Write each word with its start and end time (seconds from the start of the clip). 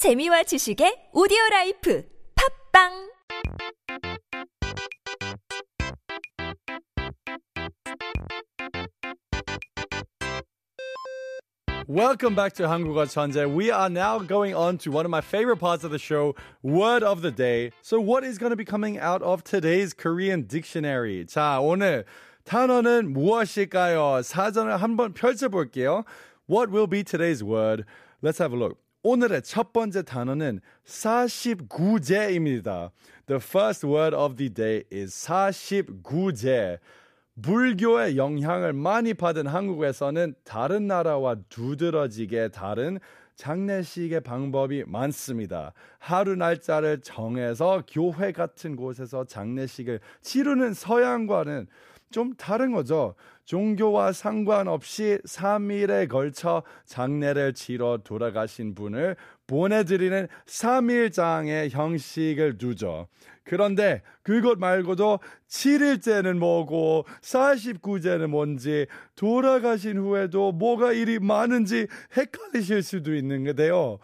재미와 0.00 0.43
지식의 0.43 1.09
오디오 1.13 1.37
라이프 1.51 2.03
팝빵 2.73 3.11
Welcome 11.87 12.35
back 12.35 12.53
to 12.55 12.67
한국어 12.67 13.05
천재. 13.05 13.45
We 13.45 13.69
are 13.69 13.89
now 13.89 14.19
going 14.19 14.55
on 14.55 14.77
to 14.79 14.91
one 14.91 15.05
of 15.05 15.11
my 15.11 15.19
favorite 15.19 15.59
parts 15.59 15.83
of 15.83 15.91
the 15.91 15.99
show, 15.99 16.35
word 16.63 17.03
of 17.03 17.21
the 17.21 17.31
day. 17.31 17.71
So 17.81 17.99
what 17.99 18.23
is 18.23 18.37
going 18.37 18.51
to 18.51 18.55
be 18.55 18.63
coming 18.63 18.97
out 18.97 19.21
of 19.21 19.43
today's 19.43 19.93
Korean 19.93 20.47
dictionary? 20.47 21.25
자, 21.25 21.59
오늘 21.61 22.05
단어는 22.45 23.11
무엇일까요? 23.13 24.23
사전을 24.23 24.77
한번 24.77 25.13
펼쳐볼게요. 25.13 26.05
What 26.47 26.71
will 26.71 26.87
be 26.87 27.03
today's 27.03 27.43
word? 27.43 27.85
Let's 28.21 28.37
have 28.39 28.53
a 28.53 28.57
look. 28.57 28.77
오늘의 29.03 29.41
첫 29.41 29.73
번째 29.73 30.03
단어는 30.03 30.61
49제입니다. 30.85 32.91
The 33.25 33.41
first 33.41 33.87
word 33.87 34.15
of 34.15 34.35
the 34.35 34.53
day 34.53 34.83
is 34.93 35.27
49제. 35.27 36.77
불교의 37.41 38.17
영향을 38.17 38.73
많이 38.73 39.15
받은 39.15 39.47
한국에서는 39.47 40.35
다른 40.43 40.85
나라와 40.85 41.35
두드러지게 41.49 42.49
다른 42.49 42.99
장례식의 43.37 44.21
방법이 44.21 44.83
많습니다. 44.85 45.73
하루 45.97 46.35
날짜를 46.35 47.01
정해서 47.01 47.81
교회 47.89 48.31
같은 48.31 48.75
곳에서 48.75 49.23
장례식을 49.23 49.99
치르는 50.21 50.75
서양과는 50.75 51.65
좀 52.11 52.33
다른 52.35 52.71
거죠. 52.71 53.15
종교와 53.45 54.13
상관없이 54.13 55.17
3일에 55.25 56.07
걸쳐 56.07 56.63
장례를 56.85 57.53
치러 57.53 57.99
돌아가신 58.03 58.75
분을 58.75 59.15
보내드리는 59.47 60.27
3일장의 60.45 61.69
형식을 61.69 62.57
두죠. 62.57 63.07
그런데 63.43 64.01
그것 64.23 64.59
말고도 64.59 65.19
7일째는 65.49 66.37
뭐고 66.37 67.05
49제는 67.21 68.27
뭔지 68.27 68.85
돌아가신 69.15 69.97
후에도 69.97 70.51
뭐가 70.51 70.93
일이 70.93 71.19
많은지 71.19 71.87
헷갈리실 72.15 72.83
수도 72.83 73.15
있는데요. 73.15 73.99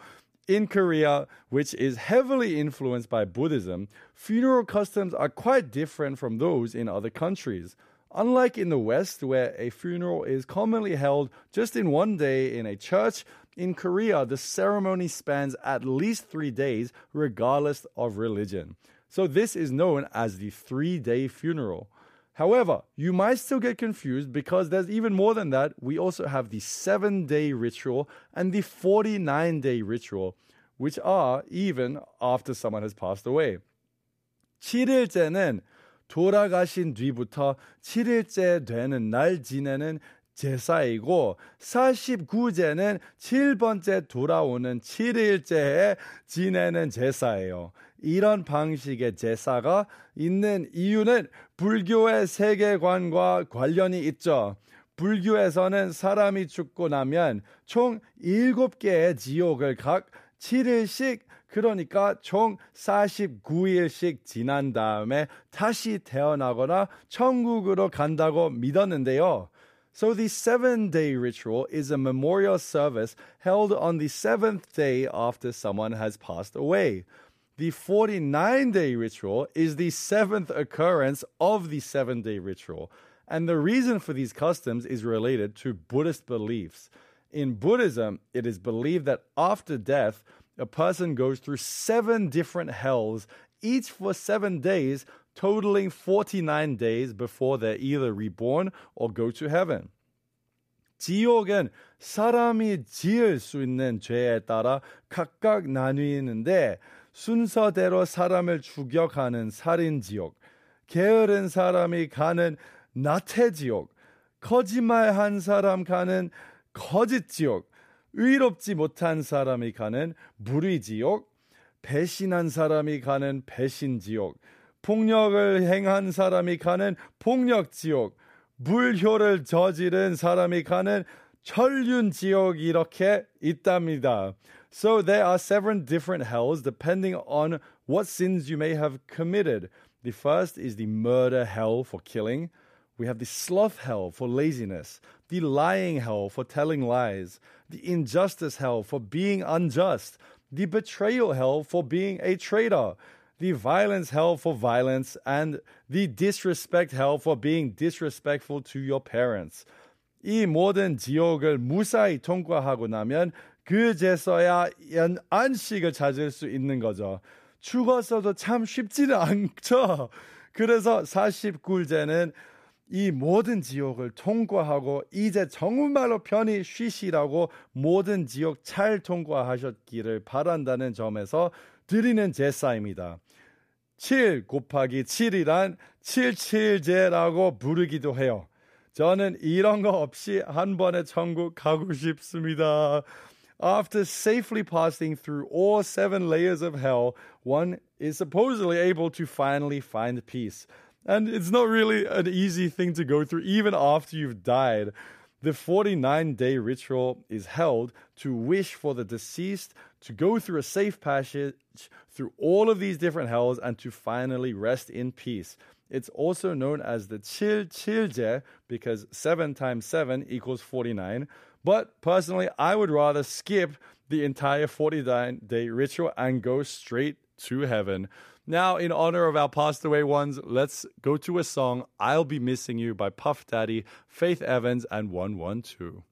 In 0.49 0.65
Korea, 0.65 1.25
which 1.49 1.75
is 1.75 1.97
heavily 1.97 2.57
influenced 2.57 3.09
by 3.09 3.25
Buddhism, 3.25 3.87
funeral 4.15 4.65
customs 4.65 5.13
are 5.13 5.29
quite 5.29 5.71
different 5.71 6.17
from 6.17 6.37
those 6.37 6.73
in 6.73 6.87
other 6.87 7.09
countries. 7.09 7.75
Unlike 8.14 8.58
in 8.58 8.68
the 8.68 8.78
West, 8.78 9.22
where 9.22 9.54
a 9.56 9.70
funeral 9.70 10.24
is 10.24 10.44
commonly 10.44 10.96
held 10.96 11.30
just 11.50 11.76
in 11.76 11.90
one 11.90 12.18
day 12.18 12.58
in 12.58 12.66
a 12.66 12.76
church, 12.76 13.24
in 13.56 13.74
Korea, 13.74 14.24
the 14.24 14.36
ceremony 14.36 15.08
spans 15.08 15.56
at 15.64 15.84
least 15.84 16.26
three 16.26 16.50
days, 16.50 16.92
regardless 17.12 17.86
of 17.96 18.18
religion. 18.18 18.76
So 19.08 19.26
this 19.26 19.56
is 19.56 19.70
known 19.70 20.08
as 20.14 20.38
the 20.38 20.50
three 20.50 20.98
day 20.98 21.28
funeral. 21.28 21.88
However, 22.34 22.82
you 22.96 23.12
might 23.12 23.38
still 23.38 23.60
get 23.60 23.76
confused 23.76 24.32
because 24.32 24.70
there's 24.70 24.88
even 24.88 25.12
more 25.12 25.34
than 25.34 25.50
that. 25.50 25.74
We 25.80 25.98
also 25.98 26.26
have 26.26 26.48
the 26.48 26.60
seven 26.60 27.26
day 27.26 27.52
ritual 27.52 28.08
and 28.32 28.52
the 28.52 28.62
49 28.62 29.60
day 29.60 29.82
ritual, 29.82 30.36
which 30.78 30.98
are 31.04 31.44
even 31.50 32.00
after 32.22 32.54
someone 32.54 32.82
has 32.82 32.94
passed 32.94 33.26
away. 33.26 33.58
7일째는 34.62 35.60
돌아가신 36.07 36.93
뒤부터 36.93 37.55
7일째 37.81 38.65
되는 38.65 39.09
날 39.09 39.41
지내는 39.43 39.99
제사이고 40.33 41.37
49제는 41.59 42.99
7번째 43.17 44.07
돌아오는 44.07 44.79
7일째에 44.79 45.97
지내는 46.27 46.91
제사예요. 46.91 47.71
이런 47.99 48.43
방식의 48.43 49.15
제사가 49.15 49.87
있는 50.15 50.69
이유는 50.73 51.27
불교의 51.57 52.27
세계관과 52.27 53.45
관련이 53.49 53.99
있죠. 54.09 54.55
불교에서는 54.95 55.91
사람이 55.91 56.47
죽고 56.47 56.89
나면 56.89 57.41
총 57.65 57.99
7개의 58.23 59.17
지옥을 59.17 59.75
각 59.75 60.07
7일씩 60.38 61.20
그러니까 61.48 62.16
총 62.22 62.56
49일씩 62.74 64.24
지난 64.24 64.72
다음에 64.72 65.28
다시 65.50 65.98
태어나거나 65.98 66.88
천국으로 67.08 67.90
간다고 67.90 68.50
믿었는데요. 68.50 69.48
So 69.94 70.14
the 70.14 70.28
seven 70.28 70.90
day 70.90 71.14
ritual 71.14 71.66
is 71.70 71.90
a 71.90 71.98
memorial 71.98 72.58
service 72.58 73.14
held 73.44 73.72
on 73.72 73.98
the 73.98 74.08
seventh 74.08 74.72
day 74.74 75.06
after 75.12 75.52
someone 75.52 75.92
has 75.92 76.16
passed 76.16 76.56
away. 76.56 77.04
The 77.58 77.70
49 77.70 78.70
day 78.70 78.94
ritual 78.96 79.46
is 79.54 79.76
the 79.76 79.90
seventh 79.90 80.50
occurrence 80.50 81.22
of 81.38 81.68
the 81.68 81.80
seven 81.80 82.22
day 82.22 82.38
ritual. 82.38 82.90
And 83.28 83.46
the 83.46 83.58
reason 83.58 84.00
for 84.00 84.14
these 84.14 84.32
customs 84.32 84.86
is 84.86 85.04
related 85.04 85.54
to 85.56 85.74
Buddhist 85.74 86.26
beliefs. 86.26 86.88
In 87.32 87.54
Buddhism, 87.54 88.20
it 88.34 88.46
is 88.46 88.58
believed 88.58 89.06
that 89.06 89.22
after 89.36 89.78
death, 89.78 90.22
a 90.58 90.66
person 90.66 91.14
goes 91.14 91.38
through 91.38 91.56
seven 91.56 92.28
different 92.28 92.70
hells, 92.70 93.26
each 93.62 93.90
for 93.90 94.12
seven 94.12 94.60
days, 94.60 95.06
totaling 95.34 95.88
49 95.88 96.76
days 96.76 97.14
before 97.14 97.56
they're 97.58 97.76
either 97.76 98.12
reborn 98.12 98.70
or 98.94 99.10
go 99.10 99.30
to 99.30 99.48
heaven. 99.48 99.88
지옥은 100.98 101.70
사람이 101.98 102.84
지을 102.84 103.40
수 103.40 103.62
있는 103.62 103.98
죄에 103.98 104.40
따라 104.40 104.80
각각 105.08 105.68
나뉘는데 105.68 106.78
순서대로 107.12 108.04
사람을 108.04 108.60
죽여가는 108.60 109.50
살인지옥, 109.50 110.38
게으른 110.86 111.48
사람이 111.48 112.08
가는 112.08 112.56
나태지옥, 112.92 113.92
거짓말한 114.40 115.40
사람 115.40 115.82
가는 115.82 116.30
거짓 116.77 117.27
지옥, 117.27 117.69
의롭지 118.13 118.75
못한 118.75 119.23
사람이 119.23 119.71
가는 119.71 120.13
불의지옥, 120.45 121.27
배신한 121.81 122.49
사람이 122.49 123.01
가는 123.01 123.41
배신 123.47 123.99
지옥, 123.99 124.39
폭력을 124.83 125.63
행한 125.63 126.11
사람이 126.11 126.57
가는 126.57 126.95
폭력 127.17 127.71
지옥, 127.71 128.15
불효를 128.63 129.43
저지른 129.43 130.15
사람이 130.15 130.63
가는 130.63 131.03
천륜지옥 131.41 132.59
이렇게 132.59 133.25
있답니다. 133.41 134.35
So 134.71 135.01
there 135.01 135.23
are 135.23 135.39
seven 135.39 135.83
different 135.83 136.25
hells 136.29 136.61
depending 136.61 137.15
on 137.25 137.59
what 137.89 138.07
sins 138.07 138.51
you 138.51 138.57
may 138.57 138.75
have 138.75 138.99
committed. 139.07 139.69
The 140.03 140.11
first 140.11 140.59
is 140.59 140.75
the 140.75 140.87
murder 140.87 141.45
hell 141.45 141.83
for 141.83 142.01
killing. 142.03 142.49
We 142.98 143.06
have 143.06 143.18
the 143.18 143.26
sloth 143.26 143.78
hell 143.78 144.10
for 144.10 144.28
laziness, 144.28 145.00
the 145.28 145.40
lying 145.40 145.96
hell 146.00 146.28
for 146.28 146.44
telling 146.44 146.82
lies, 146.82 147.40
the 147.68 147.80
injustice 147.84 148.58
hell 148.58 148.82
for 148.82 149.00
being 149.00 149.42
unjust, 149.42 150.18
the 150.52 150.66
betrayal 150.66 151.32
hell 151.32 151.64
for 151.64 151.82
being 151.82 152.20
a 152.22 152.36
traitor, 152.36 152.94
the 153.38 153.52
violence 153.52 154.10
hell 154.10 154.36
for 154.36 154.54
violence, 154.54 155.16
and 155.26 155.60
the 155.88 156.06
disrespect 156.06 156.92
hell 156.92 157.18
for 157.18 157.36
being 157.36 157.70
disrespectful 157.70 158.60
to 158.62 158.78
your 158.78 159.00
parents. 159.00 159.64
이 160.24 160.46
모든 160.46 160.96
지옥을 160.96 161.58
무사히 161.58 162.18
통과하고 162.18 162.86
나면 162.86 163.32
그제서야 163.64 164.68
안식을 165.30 165.92
찾을 165.92 166.30
수 166.30 166.48
있는 166.48 166.78
거죠. 166.78 167.20
죽었어도 167.60 168.34
참 168.34 168.64
쉽지는 168.64 169.16
않죠. 169.16 170.10
그래서 170.52 171.02
49제는 171.02 172.32
이 172.89 173.11
모든 173.11 173.61
지옥을 173.61 174.11
통과하고 174.11 175.03
이제 175.11 175.47
정말로 175.47 176.19
편히 176.19 176.63
쉬시라고 176.63 177.49
모든 177.73 178.25
지옥 178.25 178.63
잘 178.63 178.99
통과하셨기를 178.99 180.21
바란다는 180.23 180.93
점에서 180.93 181.51
드리는 181.85 182.31
제사입니다. 182.31 183.19
7 183.97 184.45
곱하기 184.45 185.03
7이란 185.03 185.75
77제라고 186.01 187.59
부르기도 187.59 188.15
해요. 188.15 188.47
저는 188.93 189.37
이런 189.41 189.81
거 189.81 189.89
없이 189.89 190.41
한 190.47 190.77
번에 190.77 191.03
천국 191.03 191.55
가고 191.55 191.93
싶습니다. 191.93 193.03
After 193.59 194.01
safely 194.01 194.63
passing 194.63 195.15
through 195.15 195.47
all 195.51 195.81
seven 195.81 196.29
layers 196.29 196.63
of 196.63 196.79
hell, 196.79 197.15
one 197.43 197.79
is 197.99 198.17
supposedly 198.17 198.77
able 198.77 199.09
to 199.11 199.25
finally 199.25 199.81
find 199.81 200.23
peace. 200.25 200.67
And 201.07 201.29
it's 201.29 201.49
not 201.49 201.69
really 201.69 202.05
an 202.05 202.27
easy 202.27 202.67
thing 202.67 202.91
to 202.93 203.05
go 203.05 203.23
through, 203.23 203.41
even 203.41 203.73
after 203.73 204.17
you've 204.17 204.43
died. 204.43 204.91
The 205.41 205.53
49 205.53 206.33
day 206.33 206.57
ritual 206.57 207.23
is 207.29 207.45
held 207.45 207.93
to 208.17 208.33
wish 208.33 208.73
for 208.73 208.93
the 208.93 209.05
deceased 209.05 209.73
to 210.01 210.11
go 210.11 210.39
through 210.39 210.59
a 210.59 210.63
safe 210.63 210.99
passage 210.99 211.55
through 212.09 212.33
all 212.37 212.69
of 212.69 212.79
these 212.79 212.97
different 212.97 213.29
hells 213.29 213.57
and 213.57 213.77
to 213.77 213.89
finally 213.89 214.51
rest 214.53 214.89
in 214.89 215.11
peace. 215.11 215.55
It's 215.89 216.09
also 216.09 216.53
known 216.53 216.81
as 216.81 217.07
the 217.07 217.19
Chil 217.19 217.65
Chilje 217.65 218.41
because 218.67 219.05
7 219.11 219.53
times 219.53 219.85
7 219.85 220.25
equals 220.27 220.61
49. 220.61 221.27
But 221.63 222.01
personally, 222.01 222.49
I 222.59 222.75
would 222.75 222.91
rather 222.91 223.23
skip 223.23 223.77
the 224.09 224.25
entire 224.25 224.67
49 224.67 225.41
day 225.45 225.69
ritual 225.69 226.11
and 226.17 226.41
go 226.41 226.63
straight 226.63 227.17
to 227.44 227.60
heaven. 227.60 228.08
Now, 228.46 228.76
in 228.76 228.90
honor 228.90 229.26
of 229.26 229.36
our 229.36 229.48
passed 229.48 229.84
away 229.84 230.02
ones, 230.02 230.40
let's 230.42 230.84
go 231.00 231.16
to 231.18 231.38
a 231.38 231.44
song, 231.44 231.84
I'll 232.00 232.24
Be 232.24 232.38
Missing 232.38 232.78
You 232.78 232.94
by 232.94 233.10
Puff 233.10 233.46
Daddy, 233.46 233.84
Faith 234.08 234.42
Evans, 234.42 234.84
and 234.90 235.10
112. 235.10 236.02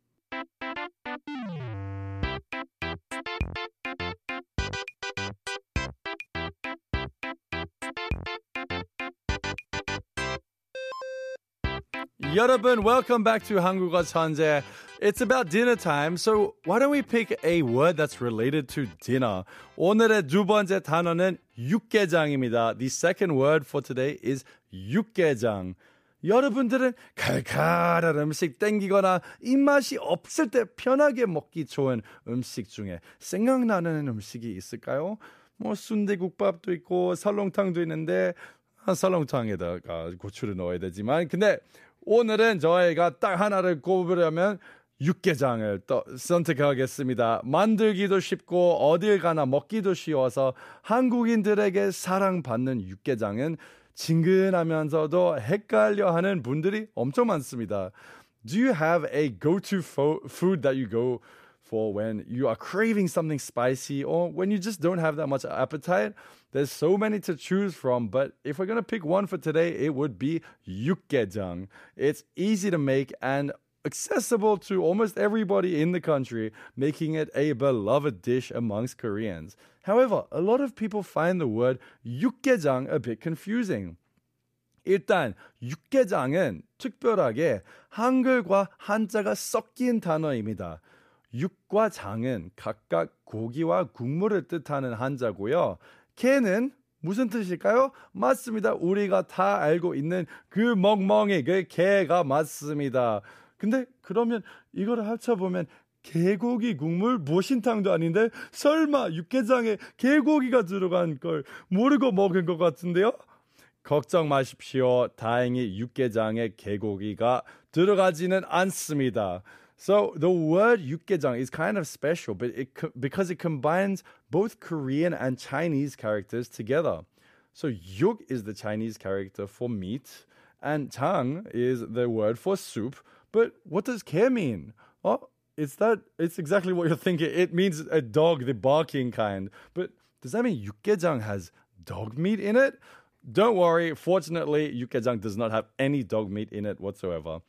여러분, 12.34 12.84
welcome 12.84 13.24
back 13.24 13.42
to 13.44 13.56
한국어 13.60 14.04
천재. 14.04 14.62
It's 15.01 15.19
about 15.19 15.49
dinner 15.49 15.75
time, 15.75 16.15
so 16.15 16.55
why 16.63 16.79
don't 16.79 16.89
we 16.89 17.01
pick 17.01 17.37
a 17.43 17.61
word 17.61 17.97
that's 17.97 18.21
related 18.21 18.69
to 18.75 18.87
dinner? 19.01 19.43
오늘의 19.75 20.27
두 20.27 20.45
번째 20.45 20.79
단어는 20.79 21.37
육개장입니다. 21.57 22.77
The 22.77 22.87
second 22.87 23.35
word 23.37 23.65
for 23.67 23.83
today 23.83 24.17
is 24.23 24.45
육개장. 24.73 25.75
여러분들은 26.23 26.93
칼칼한 27.15 28.17
음식 28.19 28.57
땡기거나 28.57 29.19
입맛이 29.41 29.97
없을 29.99 30.49
때 30.49 30.63
편하게 30.77 31.25
먹기 31.25 31.65
좋은 31.65 32.01
음식 32.29 32.69
중에 32.69 33.01
생각나는 33.19 34.07
음식이 34.07 34.49
있을까요? 34.55 35.17
뭐 35.57 35.75
순대국밥도 35.75 36.71
있고 36.73 37.15
설렁탕도 37.15 37.81
있는데 37.81 38.33
설렁탕에다가 38.93 40.13
고추를 40.17 40.55
넣어야 40.55 40.79
되지만 40.79 41.27
근데 41.27 41.57
오늘은 42.05 42.59
저희가 42.59 43.19
딱 43.19 43.35
하나를 43.41 43.81
꼽으려면 43.81 44.59
육개장을 45.00 45.80
또 45.86 46.04
선택하겠습니다. 46.16 47.40
만들기도 47.44 48.20
쉽고 48.20 48.90
어딜 48.90 49.18
가나 49.18 49.46
먹기도 49.46 49.94
쉬워서 49.94 50.52
한국인들에게 50.82 51.90
사랑받는 51.90 52.82
육개장은 52.82 53.56
친근하면서도 53.94 55.40
헷갈려 55.40 56.14
하는 56.14 56.42
분들이 56.42 56.86
엄청 56.94 57.26
많습니다. 57.28 57.90
Do 58.46 58.58
you 58.58 58.74
have 58.74 59.06
a 59.12 59.30
go-to 59.38 59.80
fo- 59.80 60.20
food 60.26 60.62
that 60.62 60.76
you 60.76 60.88
go 60.88 61.20
for 61.66 61.92
when 61.92 62.24
you 62.26 62.46
are 62.48 62.56
craving 62.56 63.08
something 63.08 63.38
spicy 63.38 64.02
or 64.02 64.30
when 64.30 64.50
you 64.50 64.58
just 64.58 64.80
don't 64.80 64.98
have 64.98 65.16
that 65.16 65.28
much 65.28 65.44
appetite? 65.44 66.14
There's 66.52 66.72
so 66.72 66.96
many 66.96 67.20
to 67.20 67.36
choose 67.36 67.74
from, 67.74 68.08
but 68.08 68.32
if 68.44 68.58
we're 68.58 68.66
going 68.66 68.80
to 68.80 68.82
pick 68.82 69.04
one 69.04 69.26
for 69.26 69.38
today, 69.38 69.76
it 69.76 69.94
would 69.94 70.18
be 70.18 70.40
yukgaejang. 70.66 71.68
It's 71.96 72.24
easy 72.34 72.70
to 72.70 72.78
make 72.78 73.12
and 73.22 73.52
accessible 73.85 74.57
to 74.57 74.83
almost 74.83 75.17
everybody 75.17 75.81
in 75.81 75.91
the 75.91 76.01
country, 76.01 76.51
making 76.75 77.15
it 77.15 77.29
a 77.35 77.53
beloved 77.53 78.21
dish 78.21 78.51
amongst 78.51 78.97
Koreans. 78.97 79.55
However, 79.83 80.25
a 80.31 80.41
lot 80.41 80.61
of 80.61 80.75
people 80.75 81.03
find 81.03 81.39
the 81.39 81.47
word 81.47 81.79
yukgaejang 82.05 82.91
a 82.91 82.99
bit 82.99 83.21
confusing. 83.21 83.97
일단 84.85 85.33
육개장은 85.61 86.61
특별하게 86.77 87.61
한글과 87.89 88.69
한자가 88.77 89.33
섞인 89.33 89.99
단어입니다. 89.99 90.79
육과 91.33 91.89
장은 91.89 92.51
각각 92.55 93.11
고기와 93.25 93.85
국물을 93.85 94.47
뜻하는 94.47 94.93
한자고요. 94.93 95.77
개는 96.15 96.71
무슨 96.99 97.29
뜻일까요? 97.29 97.91
맞습니다. 98.13 98.73
우리가 98.73 99.27
다 99.27 99.59
알고 99.59 99.95
있는 99.95 100.25
그 100.49 100.59
멍멍이 100.59 101.43
그 101.43 101.65
개가 101.67 102.23
맞습니다. 102.23 103.21
근데 103.65 103.85
그러면 104.01 104.43
이거를 104.73 105.07
합쳐보면 105.07 105.65
개고기 106.03 106.77
국물 106.77 107.17
모신탕도 107.17 107.91
아닌데 107.91 108.29
설마 108.51 109.09
육개장에 109.09 109.77
개고기가 109.97 110.65
들어간 110.65 111.17
걸 111.19 111.43
모르고 111.69 112.11
먹은 112.11 112.45
것 112.45 112.57
같은데요? 112.57 113.13
걱정 113.81 114.29
마십시오. 114.29 115.07
다행히 115.15 115.79
육개장에 115.79 116.51
개고기가 116.57 117.41
들어가지는 117.71 118.43
않습니다. 118.45 119.41
So 119.77 120.13
the 120.15 120.31
word 120.31 120.83
육개장 120.83 121.39
is 121.39 121.49
kind 121.49 121.75
of 121.75 121.87
special, 121.87 122.37
but 122.37 122.53
it 122.55 122.69
because 122.99 123.31
it 123.31 123.39
combines 123.39 124.03
both 124.29 124.59
Korean 124.59 125.11
and 125.11 125.39
Chinese 125.39 125.95
characters 125.95 126.47
together. 126.47 127.01
So 127.51 127.67
yuk 127.67 128.21
is 128.29 128.43
the 128.43 128.53
Chinese 128.53 128.97
character 128.99 129.47
for 129.47 129.69
meat, 129.69 130.27
and 130.61 130.91
jang 130.91 131.47
is 131.51 131.81
the 131.81 132.07
word 132.07 132.37
for 132.37 132.55
soup. 132.55 132.95
But 133.35 133.51
what 133.65 133.83
does 133.83 134.01
ke 134.01 134.31
mean? 134.31 134.71
Oh, 135.03 135.27
it's 135.57 135.75
that. 135.75 135.99
It's 136.17 136.39
exactly 136.39 136.71
what 136.71 136.87
you're 136.87 136.95
thinking. 136.95 137.29
It 137.29 137.53
means 137.53 137.81
a 137.91 138.01
dog, 138.01 138.45
the 138.45 138.53
barking 138.53 139.11
kind. 139.11 139.49
But 139.73 139.89
does 140.21 140.31
that 140.31 140.43
mean 140.43 140.65
육개장 140.65 141.19
has 141.21 141.51
dog 141.83 142.17
meat 142.17 142.39
in 142.39 142.55
it? 142.55 142.79
Don't 143.29 143.57
worry. 143.57 143.93
Fortunately, 143.93 144.71
육개장 144.71 145.19
does 145.19 145.35
not 145.35 145.51
have 145.51 145.65
any 145.77 146.01
dog 146.01 146.31
meat 146.31 146.47
in 146.53 146.65
it 146.65 146.79
whatsoever. 146.79 147.41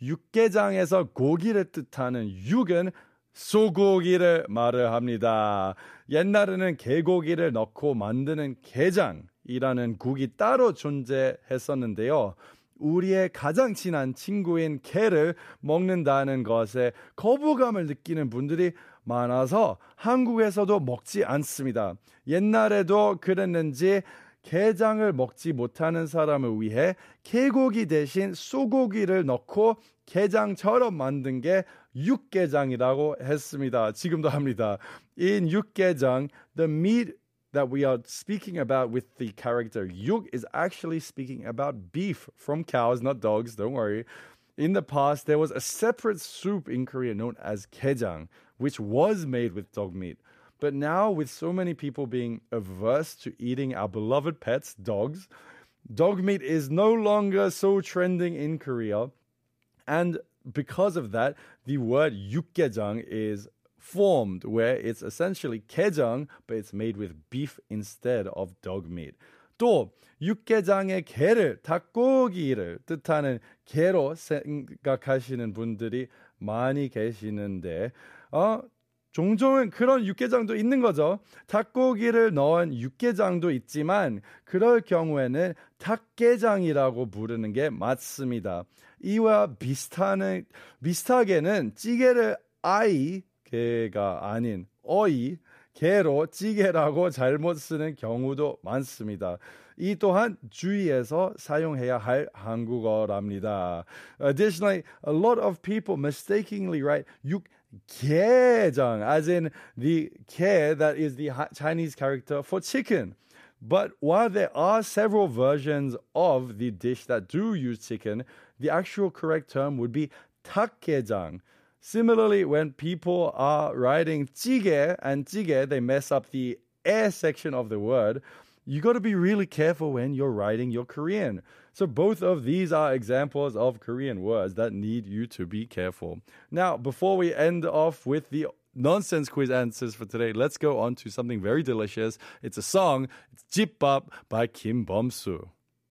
육개장에서 0.00 1.08
고기를 1.12 1.72
뜻하는 1.72 2.30
육은 2.30 2.92
소고기를 3.32 4.46
말을 4.48 4.92
합니다. 4.92 5.74
옛날에는 6.08 6.76
개고기를 6.76 7.50
넣고 7.50 7.94
만드는 7.94 8.54
게장이라는 8.62 9.98
국이 9.98 10.36
따로 10.36 10.72
존재했었는데요. 10.72 12.36
우리의 12.82 13.30
가장 13.32 13.74
친한 13.74 14.14
친구인 14.14 14.80
개를 14.82 15.34
먹는다는 15.60 16.42
것에 16.42 16.92
거부감을 17.16 17.86
느끼는 17.86 18.28
분들이 18.28 18.72
많아서 19.04 19.78
한국에서도 19.96 20.80
먹지 20.80 21.24
않습니다. 21.24 21.94
옛날에도 22.26 23.18
그랬는지 23.20 24.02
게장을 24.42 25.12
먹지 25.12 25.52
못하는 25.52 26.06
사람을 26.06 26.60
위해 26.60 26.96
개고기 27.22 27.86
대신 27.86 28.34
소고기를 28.34 29.24
넣고 29.24 29.76
게장처럼 30.06 30.94
만든 30.94 31.40
게 31.40 31.64
육개장이라고 31.94 33.16
했습니다. 33.20 33.92
지금도 33.92 34.28
합니다. 34.28 34.78
In 35.18 35.48
육개장, 35.48 36.28
the 36.56 36.70
meat 36.70 37.12
that 37.52 37.68
we 37.68 37.84
are 37.84 37.98
speaking 38.06 38.58
about 38.58 38.90
with 38.90 39.16
the 39.18 39.30
character 39.32 39.84
yuk 39.84 40.26
is 40.32 40.46
actually 40.54 41.00
speaking 41.00 41.46
about 41.46 41.92
beef 41.92 42.28
from 42.34 42.64
cows, 42.64 43.02
not 43.02 43.20
dogs, 43.20 43.54
don't 43.54 43.72
worry. 43.72 44.04
In 44.56 44.72
the 44.72 44.82
past, 44.82 45.26
there 45.26 45.38
was 45.38 45.50
a 45.50 45.60
separate 45.60 46.20
soup 46.20 46.68
in 46.68 46.86
Korea 46.86 47.14
known 47.14 47.36
as 47.42 47.66
kejang, 47.66 48.28
which 48.58 48.80
was 48.80 49.26
made 49.26 49.52
with 49.52 49.72
dog 49.72 49.94
meat. 49.94 50.18
But 50.60 50.74
now, 50.74 51.10
with 51.10 51.28
so 51.28 51.52
many 51.52 51.74
people 51.74 52.06
being 52.06 52.40
averse 52.50 53.14
to 53.16 53.34
eating 53.38 53.74
our 53.74 53.88
beloved 53.88 54.40
pets, 54.40 54.74
dogs, 54.74 55.28
dog 55.92 56.22
meat 56.22 56.42
is 56.42 56.70
no 56.70 56.92
longer 56.92 57.50
so 57.50 57.80
trending 57.80 58.34
in 58.34 58.58
Korea. 58.58 59.10
And 59.86 60.18
because 60.50 60.96
of 60.96 61.12
that, 61.12 61.36
the 61.66 61.78
word 61.78 62.14
yukgaejang 62.14 63.04
is 63.06 63.48
formed 63.82 64.44
where 64.44 64.76
it's 64.76 65.02
essentially 65.02 65.60
게장, 65.66 66.28
but 66.46 66.56
it's 66.56 66.72
made 66.72 66.96
with 66.96 67.14
beef 67.30 67.58
instead 67.70 68.28
of 68.28 68.54
dog 68.62 68.88
meat. 68.88 69.16
또 69.58 69.92
육개장의 70.20 71.02
게를 71.04 71.58
닭고기를 71.62 72.78
뜻하는 72.86 73.38
게로 73.64 74.14
생각하시는 74.14 75.52
분들이 75.52 76.06
많이 76.38 76.88
계시는데 76.88 77.92
어 78.30 78.60
종종은 79.12 79.70
그런 79.70 80.06
육개장도 80.06 80.56
있는 80.56 80.80
거죠. 80.80 81.18
닭고기를 81.46 82.32
넣은 82.34 82.74
육개장도 82.74 83.50
있지만 83.50 84.22
그럴 84.44 84.80
경우에는 84.80 85.54
닭게장이라고 85.78 87.10
부르는 87.10 87.52
게 87.52 87.68
맞습니다. 87.68 88.64
이와 89.02 89.54
비슷한 89.56 90.44
비슷하게는 90.82 91.74
찌개를 91.74 92.36
아이 92.62 93.22
개가 93.51 94.31
아닌 94.31 94.67
어이 94.83 95.37
개로 95.73 96.25
찌개라고 96.25 97.09
잘못 97.11 97.55
쓰는 97.55 97.95
경우도 97.95 98.57
많습니다. 98.63 99.37
이 99.77 99.95
또한 99.95 100.37
주의해서 100.49 101.33
사용해야 101.37 101.99
할 101.99 102.27
한국어랍니다. 102.33 103.85
Additionally, 104.19 104.83
a 105.07 105.13
lot 105.13 105.39
of 105.39 105.61
people 105.61 105.97
mistakenly 105.97 106.81
write 106.81 107.05
육 107.23 107.43
게장, 107.87 109.03
as 109.03 109.29
in 109.29 109.51
the 109.77 110.09
ke 110.25 110.75
that 110.75 110.97
is 110.97 111.15
the 111.15 111.29
Chinese 111.53 111.93
character 111.95 112.41
for 112.41 112.59
chicken. 112.59 113.13
But 113.61 113.91
while 113.99 114.29
there 114.29 114.55
are 114.55 114.81
several 114.81 115.27
versions 115.27 115.95
of 116.15 116.57
the 116.57 116.71
dish 116.71 117.05
that 117.05 117.27
do 117.27 117.53
use 117.53 117.79
chicken, 117.79 118.23
the 118.59 118.69
actual 118.71 119.11
correct 119.11 119.51
term 119.51 119.77
would 119.77 119.91
be 119.91 120.09
takgejang. 120.43 121.41
Similarly, 121.84 122.44
when 122.44 122.72
people 122.72 123.32
are 123.34 123.76
writing 123.76 124.28
jjigae 124.28 124.94
and 125.02 125.26
jjigae, 125.26 125.68
they 125.68 125.80
mess 125.80 126.12
up 126.12 126.30
the 126.30 126.56
e 126.86 127.10
section 127.10 127.54
of 127.54 127.70
the 127.70 127.80
word. 127.80 128.22
You 128.64 128.80
got 128.80 128.92
to 128.92 129.00
be 129.00 129.16
really 129.16 129.46
careful 129.46 129.92
when 129.92 130.14
you're 130.14 130.30
writing 130.30 130.70
your 130.70 130.84
Korean. 130.84 131.42
So 131.72 131.88
both 131.88 132.22
of 132.22 132.44
these 132.44 132.72
are 132.72 132.94
examples 132.94 133.56
of 133.56 133.80
Korean 133.80 134.22
words 134.22 134.54
that 134.54 134.72
need 134.72 135.08
you 135.08 135.26
to 135.26 135.44
be 135.44 135.66
careful. 135.66 136.20
Now, 136.52 136.76
before 136.76 137.16
we 137.16 137.34
end 137.34 137.66
off 137.66 138.06
with 138.06 138.30
the 138.30 138.46
nonsense 138.74 139.28
quiz 139.28 139.50
answers 139.50 139.96
for 139.96 140.04
today. 140.04 140.32
Let's 140.32 140.56
go 140.56 140.78
on 140.78 140.94
to 140.96 141.10
something 141.10 141.40
very 141.40 141.62
delicious. 141.64 142.16
It's 142.42 142.56
a 142.56 142.62
song. 142.62 143.08
It's 143.32 143.42
Jip 143.50 143.80
Bop 143.80 144.12
by 144.28 144.46
Kim 144.46 144.86
Bomsu. 144.86 145.48